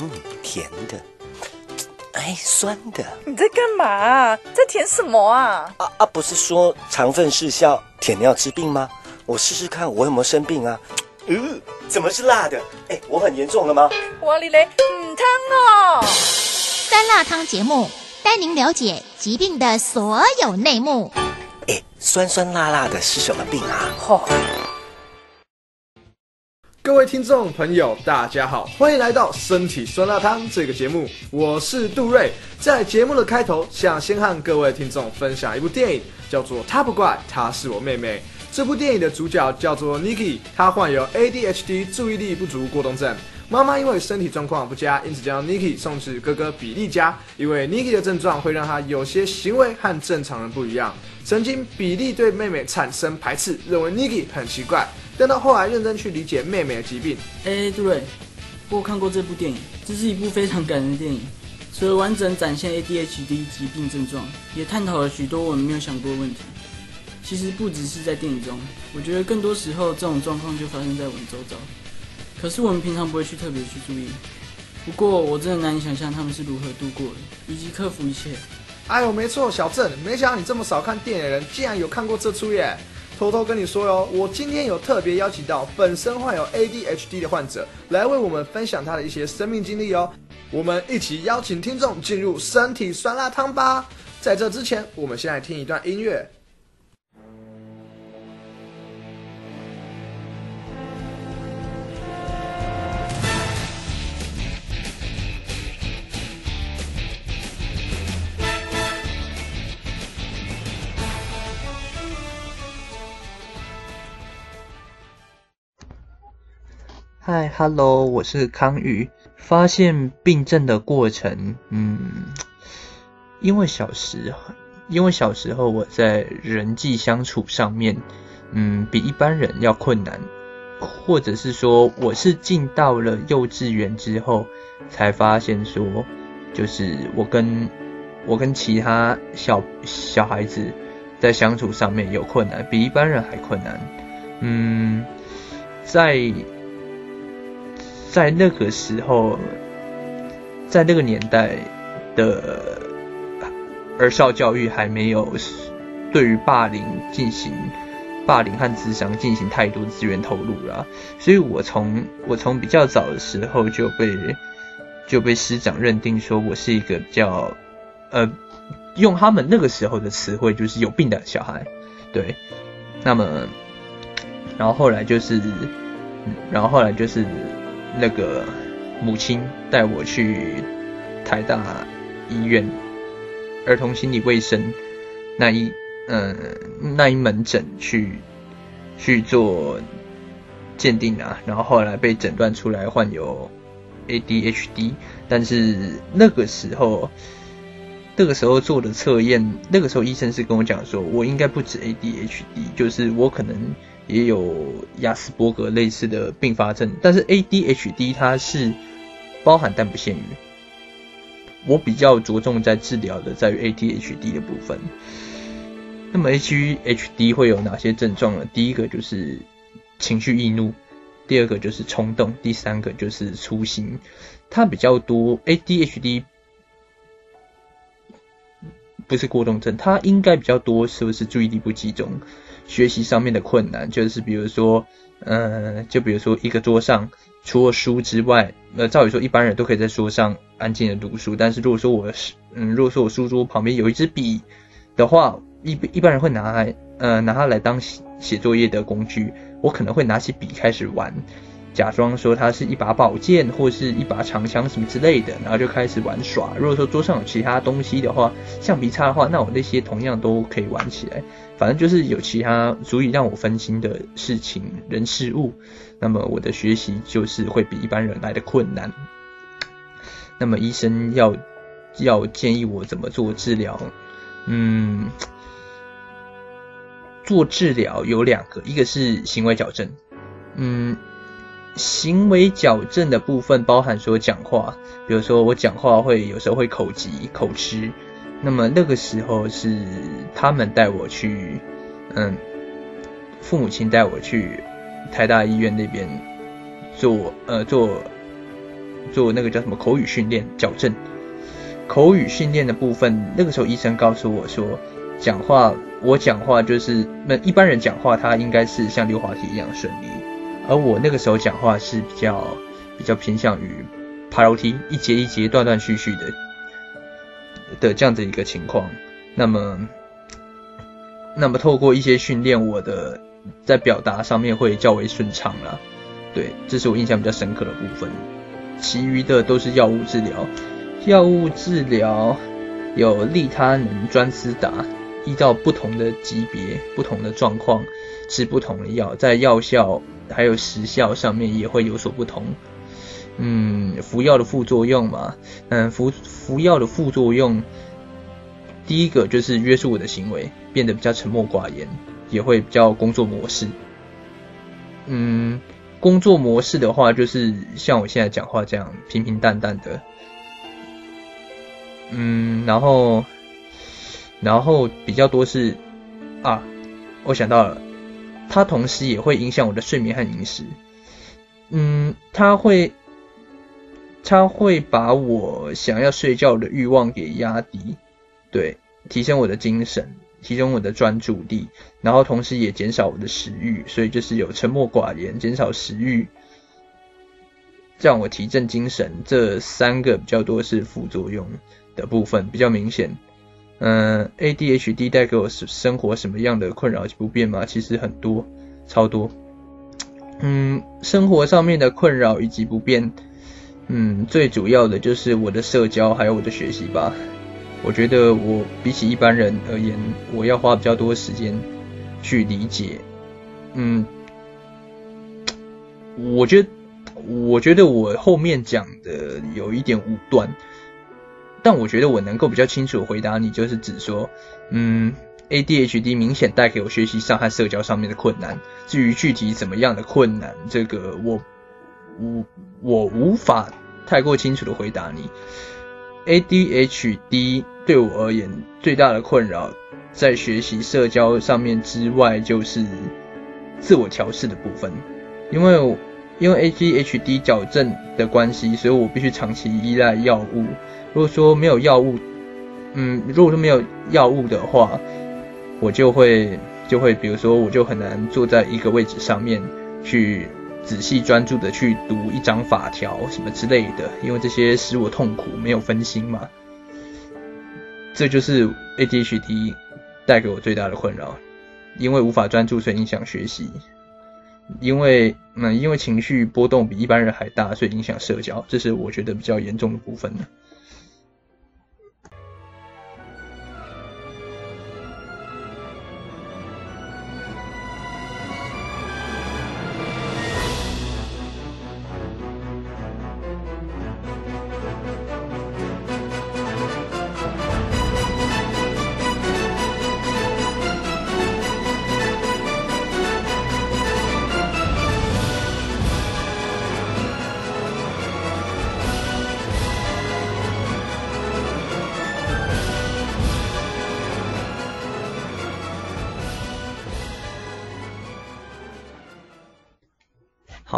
[0.00, 0.10] 嗯，
[0.42, 1.00] 甜的，
[2.12, 3.04] 哎，酸的。
[3.24, 4.36] 你在干嘛？
[4.54, 5.72] 在舔什么啊？
[5.76, 8.88] 啊啊，不是说肠粪失效，舔尿治病吗？
[9.26, 10.78] 我试试看，我有没有生病啊？
[11.26, 12.60] 嗯，怎么是辣的？
[12.88, 13.88] 哎，我很严重了吗？
[14.22, 15.26] 哇哩嘞，嗯汤
[16.02, 16.04] 哦。
[16.06, 17.88] 酸辣汤节目
[18.22, 21.12] 带您了解疾病的所有内幕。
[21.68, 23.88] 哎，酸酸辣辣的是什么病啊？
[23.98, 24.20] 嚯、
[26.86, 32.30] 各位听众朋友，大家好，欢迎来到《身体酸辣汤》这个节目，我是杜瑞。
[32.60, 38.18] 在节目的开头，想先和各位听众分享一部电影，叫做《他不怪，她是我妹妹》。
[38.52, 43.16] 这部电影的主角叫做 Niki，她患有 ADHD 注意力不足过动症。
[43.48, 47.18] 妈妈因为身体状况不佳，因此将 Niki 送至哥哥比利家。
[47.38, 50.94] 因为 Niki 的症状会让他有些行为和正常人不一样。
[51.24, 54.86] 曾经比利对妹妹产生排斥，认为 Niki 很奇怪。
[55.16, 58.02] 但到后来认真去理解妹妹的疾病，哎，杜瑞，
[58.68, 61.20] 我有看过这部电影，这是一部非常感人的电影。
[61.76, 66.40] 除了完整展现 ADHD 疾病症状，也探讨了许多我们没有想过的问题。
[67.24, 68.58] 其实不只是在电影中，
[68.94, 71.56] 我觉得更多时候这种状况就发生在我们周遭。
[72.40, 74.08] 可是我们平常不会去特别去注意。
[74.84, 78.30] 不过我真的难以想象他们是如何度过的，以及克服一切。
[78.86, 82.76] 哎呦，没错，小郑，没想到你这么少看电影的人，竟然有看过这出耶！
[83.18, 90.12] 偷偷跟你说哟，我今天有特别邀请到本身患有 ADHD 的患者，来为我们分享他的一些生命经历哦。
[90.50, 93.88] 我们一起邀请听众进入身体酸辣汤吧。
[94.20, 96.28] 在这之前，我们先来听一段音乐。
[117.36, 119.10] 嗨，Hello，我是康宇。
[119.34, 121.98] 发现病症的过程，嗯，
[123.40, 124.54] 因为小时候，
[124.88, 127.96] 因为小时候我在人际相处上面，
[128.52, 130.20] 嗯，比一般人要困难，
[130.78, 134.46] 或者是说我是进到了幼稚园之后，
[134.88, 136.04] 才发现说，
[136.52, 137.68] 就是我跟
[138.26, 140.70] 我跟其他小小孩子
[141.18, 143.80] 在相处上面有困难，比一般人还困难，
[144.38, 145.04] 嗯，
[145.82, 146.32] 在。
[148.14, 149.36] 在那个时候，
[150.68, 151.56] 在那个年代
[152.14, 152.78] 的
[153.98, 155.34] 儿少教育还没有
[156.12, 156.80] 对于霸凌
[157.10, 157.52] 进行
[158.24, 160.86] 霸凌和智商进行太多资源投入了，
[161.18, 164.06] 所以我从我从比较早的时候就被
[165.08, 167.56] 就被师长认定说我是一个比较
[168.10, 168.30] 呃
[168.94, 171.66] 用他们那个时候的词汇就是有病的小孩，
[172.12, 172.36] 对，
[173.02, 173.48] 那么
[174.56, 175.42] 然后后来就是，
[176.52, 177.26] 然后后来就是。
[177.98, 178.44] 那个
[179.02, 179.40] 母亲
[179.70, 180.54] 带我去
[181.24, 181.86] 台大
[182.28, 182.68] 医院
[183.66, 184.72] 儿童心理卫生
[185.38, 185.72] 那一
[186.08, 186.36] 嗯
[186.96, 188.18] 那一门诊去
[188.98, 189.80] 去做
[190.76, 193.50] 鉴定啊，然后后来被诊断出来患有
[194.08, 194.92] ADHD，
[195.28, 197.10] 但是那个时候
[198.16, 203.74] 那个时候做的测验，那个时候医生是跟我讲说，我应该不止 ADHD，就是我可能。
[204.06, 208.72] 也有亚斯伯格类似的并发症，但是 ADHD 它是
[209.42, 210.22] 包含但不限于。
[211.66, 214.78] 我比较着重在治疗的在于 ADHD 的部分。
[216.12, 218.46] 那么 ADHD 会有哪些症状呢？
[218.52, 219.38] 第一个就是
[219.98, 220.74] 情绪易怒，
[221.26, 223.98] 第二个就是冲动，第三个就是粗心。
[224.50, 226.24] 它比较多 ADHD
[229.06, 232.20] 不是过动症，它应该比较多是不是注意力不集中？
[232.66, 234.86] 学习上面的困难，就是比如说，
[235.20, 237.10] 呃，就比如说一个桌上
[237.42, 244.40] 除了书之外，呃，照理说一般人都可以在桌上安静的读书，但是如果说我是，嗯，如果说我书桌旁边有一支笔
[244.96, 251.14] 的话，一一般人会拿来，呃，拿它来当写写作业的工具，我可能会拿起笔开始玩。
[251.74, 256.52] 假装说它是一把宝剑或是一把长枪什么之类的，然后就开始玩耍。
[256.56, 261.20] 如果说桌上有其他东西的话，橡皮擦的话，那我那些同样都可以玩起来。
[261.56, 265.52] 反正就是有其他足以让我分心的事情、人、事物，
[265.98, 268.92] 那么我的学习就是会比一般人来的困难。
[270.38, 271.36] 那么医生要
[271.98, 273.80] 要建议我怎么做治疗？
[274.46, 275.08] 嗯，
[277.24, 279.88] 做治疗有两个，一个是行为矫正，
[280.56, 280.96] 嗯。
[281.76, 284.76] 行为矫正的部分包含说讲话，
[285.08, 287.90] 比如说我讲话会有时候会口急、口吃，
[288.44, 289.78] 那么那个时候是
[290.34, 291.58] 他们带我去，
[292.14, 292.36] 嗯，
[293.40, 294.60] 父母亲带我去
[295.10, 296.06] 台大医院那边
[296.96, 298.02] 做呃做
[299.12, 300.94] 做那个叫什么口语训练矫正。
[301.86, 304.78] 口语训练的部分，那个时候医生告诉我说，
[305.18, 310.06] 讲话我讲话就是那一般人讲话，他应该是像溜滑梯一样顺利，
[310.68, 312.56] 而我那个时候讲话是比较
[312.96, 313.84] 比较偏向于
[314.30, 316.32] 爬楼梯，一节一节断断续续的
[317.80, 318.88] 的这样的一个情况。
[319.34, 319.88] 那么，
[321.36, 323.20] 那么透过一些训练，我的
[323.64, 325.80] 在表达上面会较为顺畅了。
[326.32, 328.10] 对，这是我印象比较深刻的部分。
[328.80, 330.46] 其余的都是药物治疗。
[331.06, 332.36] 药物治疗
[332.96, 334.72] 有利他能、专司达，
[335.24, 337.84] 依照不同的级别、不同的状况
[338.28, 340.00] 吃不同的药，在药效
[340.30, 342.44] 还有时效上面也会有所不同。
[343.36, 345.34] 嗯，服药的副作用嘛，
[345.68, 347.62] 嗯，服服药的副作用，
[348.86, 351.88] 第一个就是约束我的行为，变得比较沉默寡言，
[352.30, 353.66] 也会比较工作模式。
[355.06, 355.60] 嗯，
[356.00, 360.00] 工作模式的话，就是像我现在讲话这样平平淡淡的。
[362.10, 363.24] 嗯，然后，
[364.40, 365.76] 然后比较多是
[366.42, 366.62] 啊，
[367.24, 367.80] 我想到了，
[368.48, 370.62] 它同时也会影响我的睡眠和饮食。
[371.70, 372.92] 嗯，它会，
[374.24, 377.96] 它会把我想要睡觉的欲望给压低，
[378.50, 378.78] 对，
[379.08, 381.68] 提升我的精神，提升我的专注力，
[382.00, 386.26] 然后同时也减少我的食欲，所以就是有沉默寡言、减少食欲，
[388.00, 391.46] 让我提振精神，这三个比较多是副作用。
[391.96, 393.16] 的部分比较明显，
[393.78, 397.64] 嗯，ADHD 带给我生活什么样的困扰及不便吗？
[397.66, 398.44] 其实很多，
[398.88, 399.30] 超多。
[400.40, 403.12] 嗯，生活上面的困扰以及不便，
[403.88, 407.12] 嗯，最主要的就是我的社交还有我的学习吧。
[407.82, 409.98] 我觉得我比起一般人而言，
[410.32, 411.58] 我要花比较多时间
[412.22, 412.98] 去理解。
[413.74, 414.06] 嗯，
[416.16, 416.68] 我觉得，
[417.26, 420.54] 我觉得我后面讲的有一点武断。
[421.62, 424.28] 但我觉得我能够比较清楚回答你，就是指说，
[424.70, 425.14] 嗯
[425.48, 428.58] ，ADHD 明显带给我学习上和社交上面的困难。
[428.86, 431.42] 至于具体怎么样的困难，这个我
[432.20, 432.44] 我
[432.82, 433.68] 我无法
[434.06, 435.28] 太过清楚的回答你。
[436.26, 438.50] ADHD 对我而言
[438.80, 439.70] 最大的困扰，
[440.12, 442.84] 在学习社交上面之外，就是
[443.78, 444.90] 自我调试的部分。
[445.50, 445.96] 因为
[446.38, 450.64] 因为 ADHD 矫正的关系，所以我必须长期依赖药物。
[451.12, 452.18] 如果说没有药物，
[452.94, 454.98] 嗯，如果说没有药物的话，
[455.80, 456.58] 我就会
[456.88, 459.62] 就会，比如说，我就很难坐在一个位置上面
[460.02, 460.48] 去
[460.84, 466.48] 仔细专注的去读一张法条什么之类的，因为这些使我痛苦，没有分心嘛。
[468.14, 469.74] 这就是 ADHD
[470.26, 471.36] 带给我最大的困扰，
[471.98, 473.70] 因为无法专注，所以影响学习。
[474.80, 480.46] 因为嗯，因为情绪波动比一般人还大，所以影响社交，这是我觉得比较严重的部分呢。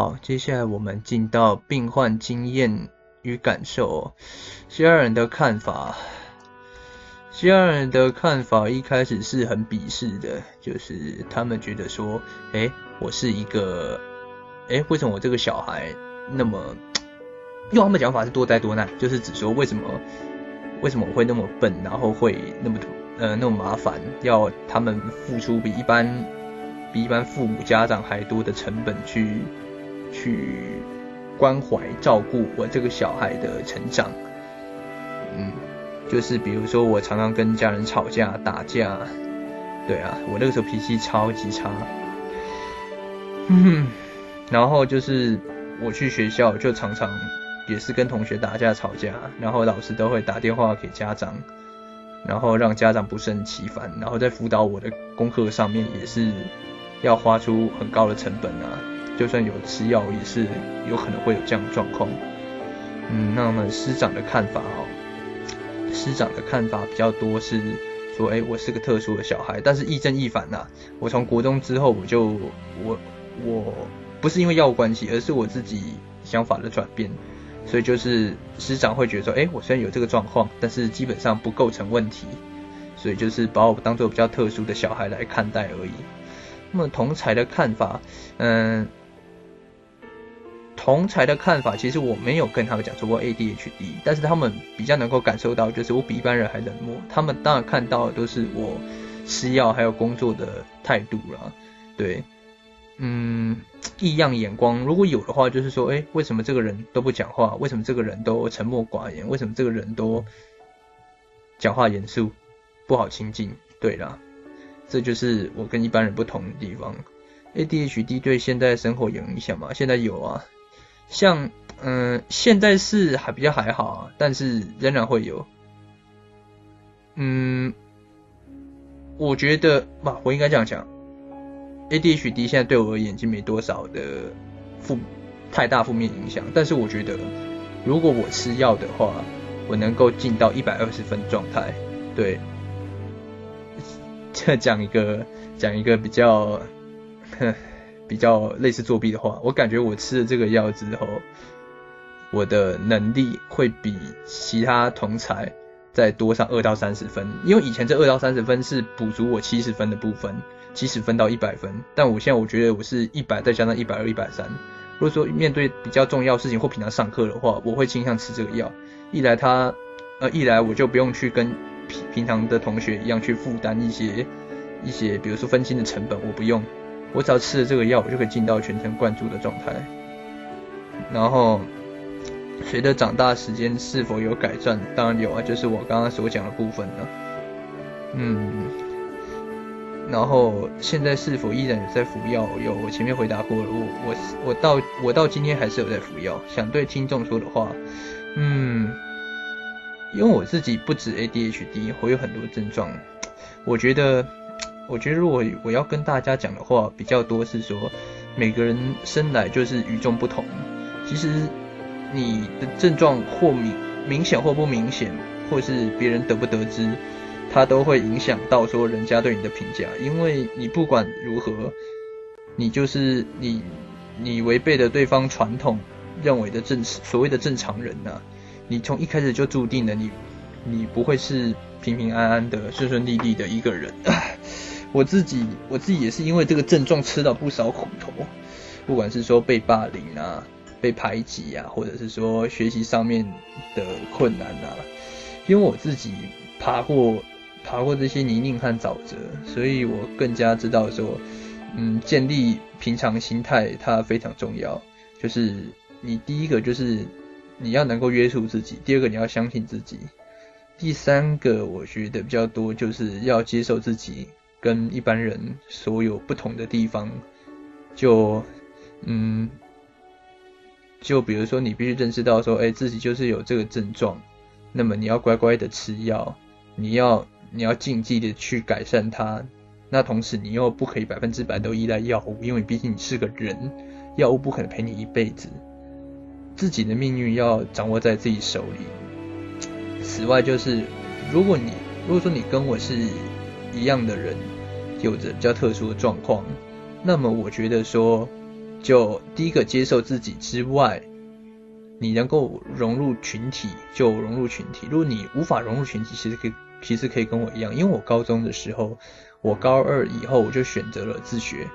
[0.06, 2.90] 好，接下来我们进到病患经验
[3.22, 4.12] 与感受。
[4.68, 5.96] 西亚人的看法，
[7.32, 12.22] 西亚人的看法一开始是很鄙视的，就是他们觉得说，
[12.52, 12.70] 哎，
[13.00, 14.00] 我是一个，
[14.68, 15.92] 哎，为什么我这个小孩
[16.30, 16.76] 那么，
[17.72, 19.90] 用他们讲法是多灾多难，就是指说为什么，
[20.82, 22.78] 为什么我会那么笨，然后会那么
[23.18, 26.24] 呃那么麻烦，要他们付出比一般
[26.92, 29.42] 比一般父母家长还多的成本去。
[30.12, 30.80] 去
[31.38, 34.10] 关怀照顾我这个小孩的成长，
[35.36, 35.52] 嗯，
[36.10, 38.98] 就是比如说我常常跟家人吵架打架，
[39.86, 41.70] 对啊，我那个时候脾气超级差，
[43.48, 43.86] 嗯，
[44.50, 45.38] 然后就是
[45.82, 47.10] 我去学校就常常
[47.68, 51.34] 也是跟同学打架吵架，然后老师都会打电话给家长，
[52.26, 56.32] 然后让家长不胜其烦，然后在辅导我的功课上面也是
[57.02, 58.95] 要花出很高的成本啊。
[59.18, 60.46] 就算有吃药，也是
[60.88, 62.08] 有可能会有这样的状况。
[63.10, 64.86] 嗯，那么师长的看法哦，
[65.92, 67.60] 师长的看法比较多是
[68.16, 70.66] 说，哎，我是个特殊的小孩，但是亦正亦反呐。
[70.98, 72.38] 我从国中之后，我就
[72.84, 72.98] 我
[73.44, 73.72] 我
[74.20, 75.94] 不是因为药物关系，而是我自己
[76.24, 77.10] 想法的转变。
[77.64, 82.26] 所以就是师长会觉得说，哎，我虽然有这个状况，但是基本上不构成问题，
[82.96, 85.90] 所以就是把我当做比较特殊的小孩来看待而已。
[86.70, 88.00] 那么同才的看法，
[88.36, 88.86] 嗯，
[90.86, 96.94] 同才的看法，其实我没有跟他们讲说过 ADHD，但是他们比较能够感受到，就是我比一般人还冷漠。
[97.08, 98.80] 他们当然看到的都是我
[99.26, 101.50] 吃药还有工作的态度啦，
[101.96, 102.22] 对。
[102.98, 103.56] 嗯，
[103.98, 107.56] 异样眼光如果有的话，就是说，哎，为什么这个人都不讲话？
[107.56, 109.28] 为什么这个人都沉默寡言？
[109.28, 110.24] 为什么这个人都
[111.58, 112.30] 讲话严肃，
[112.86, 113.50] 不好亲近？
[113.80, 114.16] 对啦，
[114.88, 116.94] 这就是我跟一般人不同的地方。
[117.56, 119.72] ADHD 对现在生活有影响吗？
[119.74, 120.44] 现在有啊，
[121.08, 121.50] 像
[121.82, 125.46] 嗯，现在是还比较还好，但是仍然会有。
[127.14, 127.72] 嗯，
[129.18, 130.86] 我觉得吧，我应该这样讲。
[131.90, 134.00] ADHD 现在对我而言已经没多少的
[134.80, 134.98] 负
[135.52, 137.16] 太大负面影响，但是我觉得
[137.84, 139.14] 如果我吃药的话，
[139.68, 141.72] 我能够进到一百二十分状态。
[142.14, 142.38] 对，
[144.32, 145.24] 这讲一个
[145.58, 146.60] 讲一个比较
[148.08, 151.06] 比较类似作弊的话，我感觉我吃了这个药之后，
[152.30, 155.52] 我的能力会比其他同才
[155.92, 160.34] 再多上二到三十分，因为以前这二到三十分是补足我七十分的部分。
[160.74, 164.46] 七十分到一百分，但我现在我觉得我是一百再加上一百二、一百三。
[164.98, 168.70] 如果说面对比较重要事情或平常上课的话，我会倾向吃这个药。
[169.10, 169.72] 一来它，
[170.20, 171.48] 呃，一来我就不用去跟
[171.88, 174.26] 平平常的同学一样去负担一些
[174.84, 176.62] 一些，比如说分心的成本，我不用。
[177.16, 179.74] 我只要吃了这个药，我就可以进到全神贯注的状态。
[181.10, 181.62] 然后
[182.62, 184.78] 随着长大时间是否有改善？
[184.94, 187.08] 当然有啊，就是我刚刚所讲的部分呢。
[188.16, 188.64] 嗯。
[190.10, 192.46] 然后现在是否依然有在服药？
[192.62, 193.64] 有，我前面回答过了。
[193.66, 196.38] 我我我到我到今天还是有在服药。
[196.46, 197.72] 想对听众说的话，
[198.36, 198.94] 嗯，
[200.14, 202.90] 因为我自己不止 ADHD，我有很多症状。
[203.64, 204.24] 我觉得，
[204.88, 207.90] 我觉得如果我要跟大家讲的话，比较多是说，
[208.36, 210.44] 每个人生来就是与众不同。
[211.06, 211.28] 其实
[212.12, 213.74] 你的症状或明
[214.08, 215.12] 明显或不明显，
[215.50, 216.88] 或是别人得不得知。
[217.52, 221.72] 它都会影响到说人家对你的评价，因为你不管如何，
[222.56, 223.62] 你就是你，
[224.20, 225.78] 你违背了对方传统
[226.22, 228.20] 认为的正所谓的正常人呐，
[228.66, 230.10] 你从一开始就注定了你，
[230.64, 233.94] 你不会是平平安安的顺顺利利的一个人。
[234.92, 238.12] 我自己我自己也是因为这个症状吃到不少苦头，
[238.86, 240.46] 不管是说被霸凌啊，
[240.80, 243.24] 被排挤啊，或者是说学习上面
[243.74, 244.76] 的困难啊，
[245.46, 246.12] 因为我自己
[246.58, 247.22] 爬过。
[247.68, 251.18] 爬过这些泥泞和沼泽，所以我更加知道说，
[251.76, 254.80] 嗯，建立平常心态它非常重要。
[255.20, 255.52] 就是
[256.00, 257.04] 你第一个就是
[257.58, 259.98] 你要能够约束自己，第二个你要相信自己，
[260.78, 264.28] 第三个我觉得比较多就是要接受自己
[264.66, 267.08] 跟一般人所有不同的地方。
[267.94, 268.42] 就
[269.02, 269.48] 嗯，
[271.00, 274.20] 就比如说你必须认识到说，哎，自己就是有这个症状，
[274.72, 276.36] 那么你要乖乖的吃药，
[276.74, 277.26] 你要。
[277.52, 279.40] 你要尽力的去改善它，
[279.88, 283.56] 那同时你又不可以百分之百都依赖药物，因为毕竟你是个人，
[284.16, 285.48] 药物不可能陪你一辈子，
[286.56, 288.84] 自己的命运要掌握在自己手里。
[290.02, 290.82] 此外，就是
[291.32, 291.70] 如果你
[292.08, 292.94] 如果说你跟我是
[293.72, 294.36] 一样的人，
[295.00, 296.44] 有着比较特殊的状况，
[297.02, 298.28] 那么我觉得说，
[298.82, 301.02] 就第一个接受自己之外，
[301.98, 306.52] 你能够融入群体就融入群体，如果你无法融入群体，其实可以。
[306.82, 308.98] 其实可以跟我一样，因为我高中的时候，
[309.40, 311.66] 我高二以后我就选择了自学。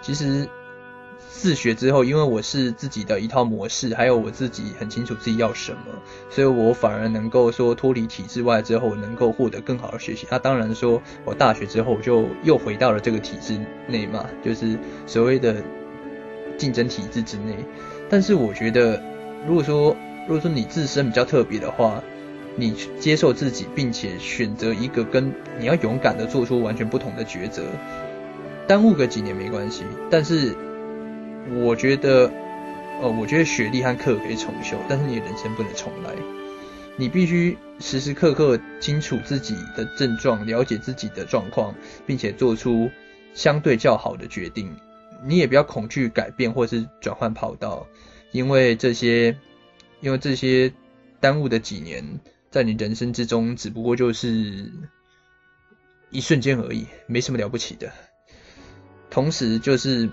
[0.00, 0.48] 其实
[1.28, 5.78] 自学之后，因为我是自己的一套模式，还有我自己很清楚自己要什么，
[6.30, 10.26] 所以我反而能够说脱离体制外之后，能够获得更好的学习。
[10.30, 15.56] 那当然说，我大学之后就又回到了这个体制内嘛，就是所谓的
[16.56, 17.56] 竞争体制之内。
[18.08, 19.02] 但是我觉得，
[19.46, 19.96] 如果说
[20.26, 22.02] 如果说你自身比较特别的话，
[22.56, 27.62] 你接受自己，并且选择一个跟你要勇敢的做出完全不同的抉择，
[28.66, 29.84] 耽误个几年没关系。
[30.10, 30.56] 但是
[31.50, 32.30] 我觉得，
[33.00, 36.14] 呃，我觉得学历和课可以重修，但是你人生不能重来。
[36.96, 41.74] 你必须时时刻刻清楚自己的症状，了解自己的状况，
[42.06, 42.90] 并且做出
[43.34, 44.74] 相对较好的决定。
[45.24, 47.86] 你也不要恐惧改变或是转换跑道，
[48.32, 49.36] 因为这些，
[50.00, 50.72] 因为这些
[51.20, 52.20] 耽误的几年。
[52.48, 54.72] 在你人生之中，只不过就是
[56.10, 57.92] 一瞬间而已，没什么了不起的。
[59.10, 60.08] 同时，就是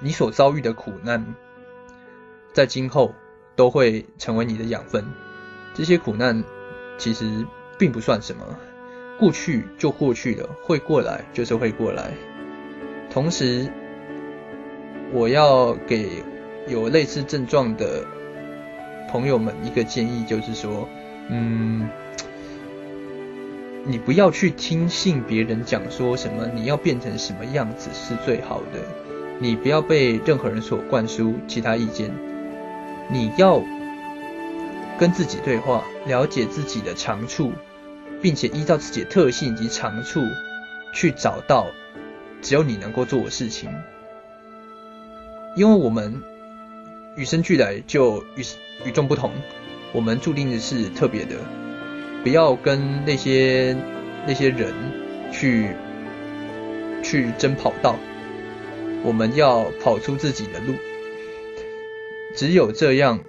[0.00, 1.34] 你所遭遇的苦难，
[2.52, 3.14] 在今后
[3.54, 5.04] 都会成为你的养分。
[5.74, 6.42] 这些苦难
[6.98, 7.46] 其实
[7.78, 8.42] 并不算什么，
[9.18, 12.12] 过去就过去了，会过来就是会过来。
[13.10, 13.70] 同时，
[15.12, 16.22] 我要给
[16.66, 18.04] 有类似症状的
[19.10, 20.88] 朋友们一个建议，就是说，
[21.30, 21.88] 嗯，
[23.84, 28.80] 你不要去听信别人讲说什么，你要变成什么样子是最好的，
[29.38, 32.10] 你不要被任何人所灌输其他意见，
[33.10, 33.62] 你要
[34.98, 37.52] 跟自己对话，了解自己的长处，
[38.22, 40.20] 并且依照自己的特性以及长处
[40.94, 41.66] 去找到
[42.40, 43.70] 只有你能够做的事情。
[45.54, 46.22] 因为我们
[47.16, 48.42] 与生俱来就与
[48.86, 49.32] 与众不同，
[49.92, 51.36] 我们注定的是特别的，
[52.22, 53.76] 不要跟那些
[54.26, 54.72] 那些人
[55.30, 55.70] 去
[57.02, 57.96] 去争跑道，
[59.04, 60.74] 我们要跑出自己的路，
[62.34, 63.20] 只有这样，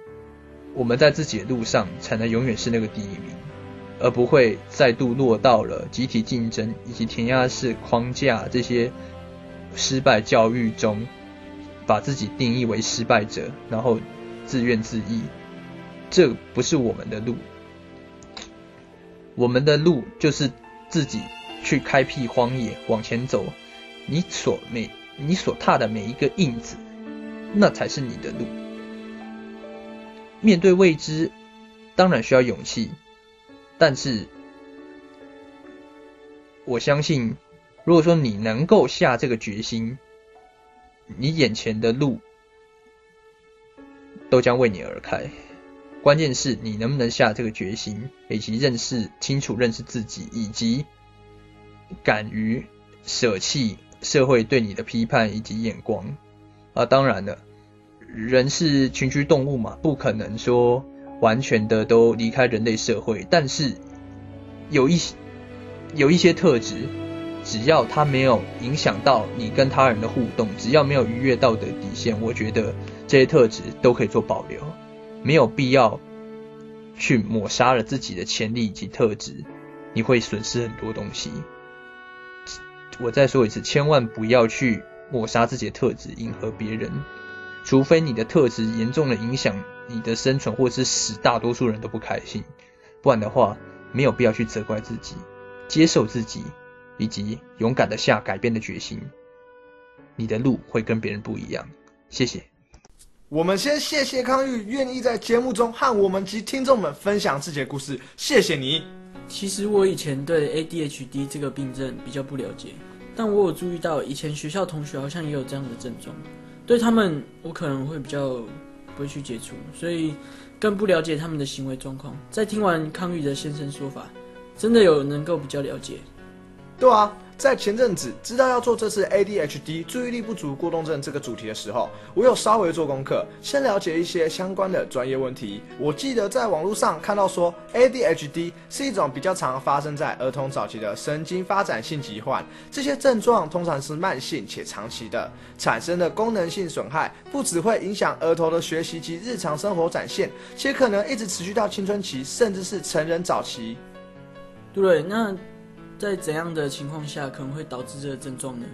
[0.74, 3.34] 我们在自己的路上才能永远是那个第一名，
[4.00, 8.90] 而不会再度落到了集体竞争以及填鸭式框架这些
[9.74, 11.06] 失败教育中。
[11.86, 13.98] 把自己定义为失败者，然后
[14.44, 15.22] 自怨自艾，
[16.10, 17.34] 这不是我们的路。
[19.34, 20.50] 我们的路就是
[20.90, 21.22] 自己
[21.64, 23.42] 去开辟荒野，往前走。
[24.04, 26.76] 你所每你所踏的每一个印子，
[27.52, 28.46] 那才是你的路。
[30.40, 31.30] 面对未知，
[31.96, 32.90] 当然需要勇气，
[33.76, 34.26] 但是
[36.64, 37.36] 我相信，
[37.84, 39.98] 如果说你能够下这个决心。
[41.16, 42.20] 你眼前的路
[44.28, 45.30] 都将为你而开，
[46.02, 50.84] 关键是你能不能下这个决心，以及认识清楚认识自己，以及
[52.04, 52.66] 敢于
[53.04, 56.16] 舍弃社会对你的批判以及眼光。
[56.74, 57.38] 啊，当然了，
[58.06, 60.84] 人是群居动物嘛，不可能说
[61.20, 63.74] 完全的都离开人类社会，但是
[64.70, 65.14] 有一些
[65.94, 66.88] 有一些特质。
[67.44, 72.74] 只要他没有影响到你跟他人的互动，只要没有逾越道德底线，我觉得
[73.06, 74.60] 这些特质都可以做保留，
[75.22, 75.98] 没有必要
[76.98, 79.44] 去抹杀了自己的潜力以及特质，
[79.94, 81.30] 你会损失很多东西。
[82.98, 86.90] 我再说一次，千万不要去抹杀自己的特质，迎合别人，
[87.64, 92.42] 除非你的特质严重的影响你的生存，或是使大多数人都不开心，
[93.02, 93.56] 不然的话，
[93.92, 95.14] 没有必要去责怪自己，
[95.68, 96.42] 接受自己。
[97.00, 99.00] 以及勇敢的下改变的决心，
[100.16, 101.64] 你的路会跟别人不一样。
[102.10, 102.42] 谢谢。
[103.28, 108.97] 我们先谢谢康玉愿意在节目中和我们及听众们分享自己的故事，谢谢你。
[109.28, 112.70] 其实我以前对 ADHD 这个病症比较不了解，
[113.14, 116.16] 但我有注意到以前学校同学好像也有这样的症状，
[116.66, 118.30] 对他们我可能会比较
[118.96, 120.14] 不会去接触，所以
[120.58, 122.16] 更不了解他们的行为状况。
[122.30, 124.08] 在听完康玉德先生说法，
[124.56, 125.98] 真的有能够比较了解。
[126.78, 135.62] 对啊，在前阵子知道要做这次 ADHD 注意力不足过动症这个主题的时候，我有稍微做功课，先了解一些相关的专业问题。
[135.78, 153.76] 我记得在网络上看到说，ADHD 是一种比较常发生在儿童早期的神经发展性疾患，这些症状通常是慢性且长期的，产生的功能性损害不只会影响儿童的学习及日常生活展现，且可能一直持续到青春期，甚至是成人早期。
[154.74, 155.36] 对，那。
[155.98, 158.66] 在怎样的情况下可能会导致这个症状呢？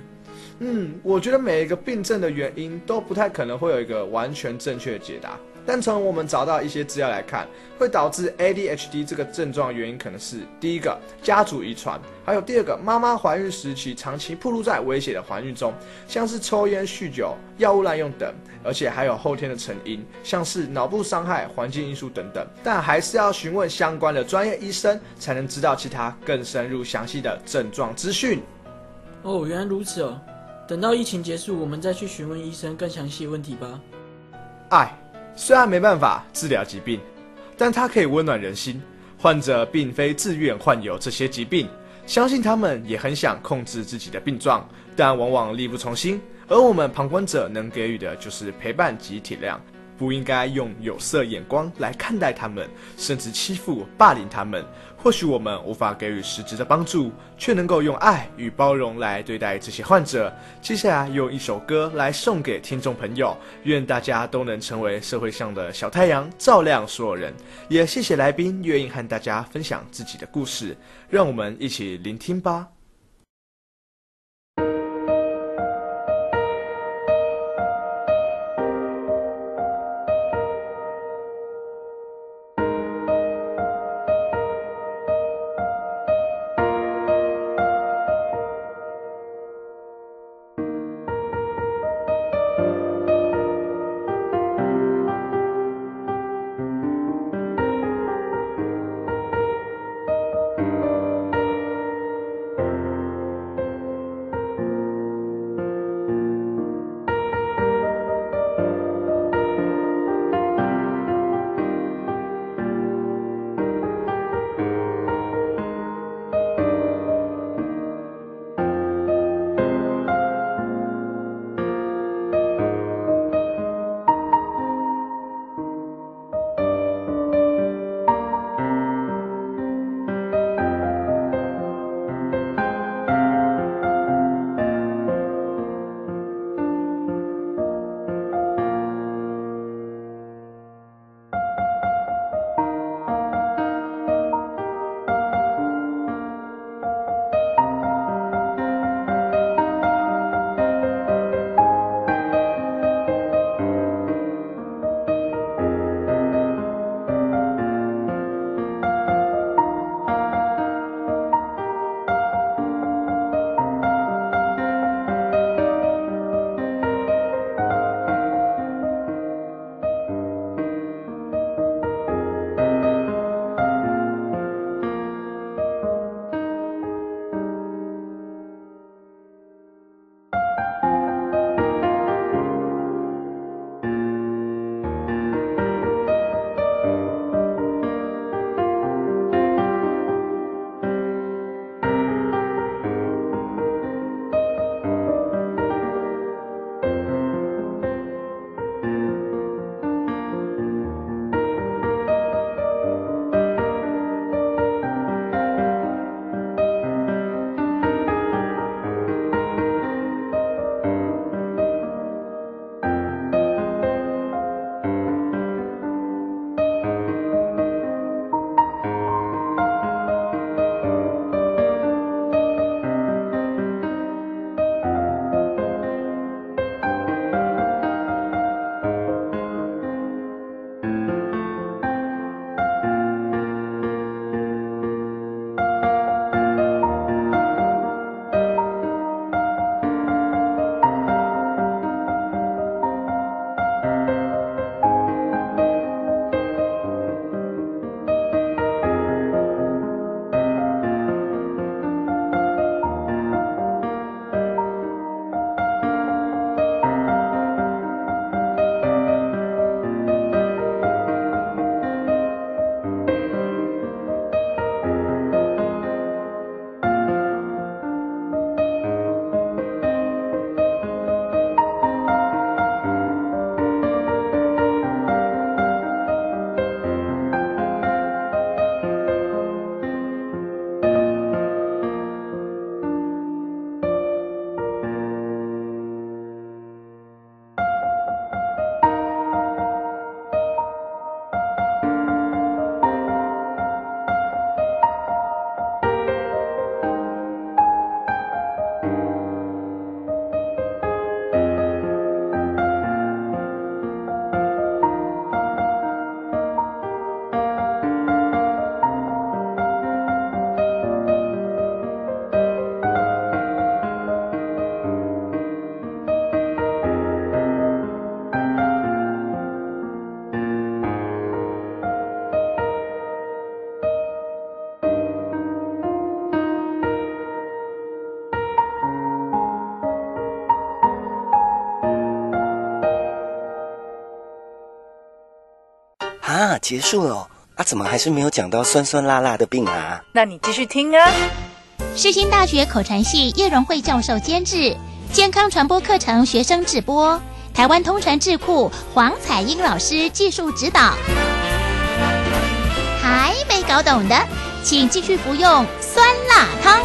[0.61, 5.39] 嗯，我觉得每一个病症的原因都不太可能会有一个完全正确的解答。
[5.67, 7.47] 但从我们找到一些资料来看，
[7.79, 15.73] 会导致 ADHD 这个症状原因可能是第一个家族遗传，还有第二个妈妈怀孕时期长期暴露在危险的环境中，
[16.07, 22.47] 像是抽烟、酗酒、药物滥用等，而且还有后天的成因，像是脑部伤害、环境因素等等。
[22.63, 28.43] 但还是要询问相关的专业医生，才能知道其他更深入详细的症状资讯。
[29.23, 30.21] 哦，原来如此哦。
[30.69, 33.81] 等到疫情结束，我们再去询问医生更详细的问题吧。
[34.69, 35.04] 爱。
[35.37, 37.01] 虽然没办法治疗疾病，
[37.57, 38.81] 但它可以温暖人心。
[39.19, 41.67] 患者并非自愿患有这些疾病，
[42.07, 46.21] 相信他们也很想控制自己的病状，但往往力不从心。
[46.47, 49.57] 而我们旁观者能给予的就是陪伴及体谅。
[49.97, 54.65] 不应该用有色眼光来看待他们，甚至欺负、霸凌他们。
[55.05, 60.33] 或许我们无法给予实质的帮助，却能够用爱与包容来对待这些患者。
[60.63, 67.35] 接下来用一首歌来送给听众朋友，愿大家都能成为社会上的小太阳，照亮所有人。
[67.69, 70.75] 也谢谢来宾愿意和大家分享自己的故事，
[71.11, 72.74] 让我们一起聆听吧。
[336.65, 340.03] 结束了哦啊，怎么还是没有讲到酸酸辣辣的病啊？
[340.13, 341.13] 那你继续听啊。
[341.95, 344.75] 世新大学口传系叶荣惠教授监制，
[345.13, 347.21] 健康传播课程学生直播，
[347.53, 350.95] 台湾通传智库黄彩英老师技术指导。
[353.03, 354.17] 还没搞懂的，
[354.63, 356.81] 请继续服用酸辣汤。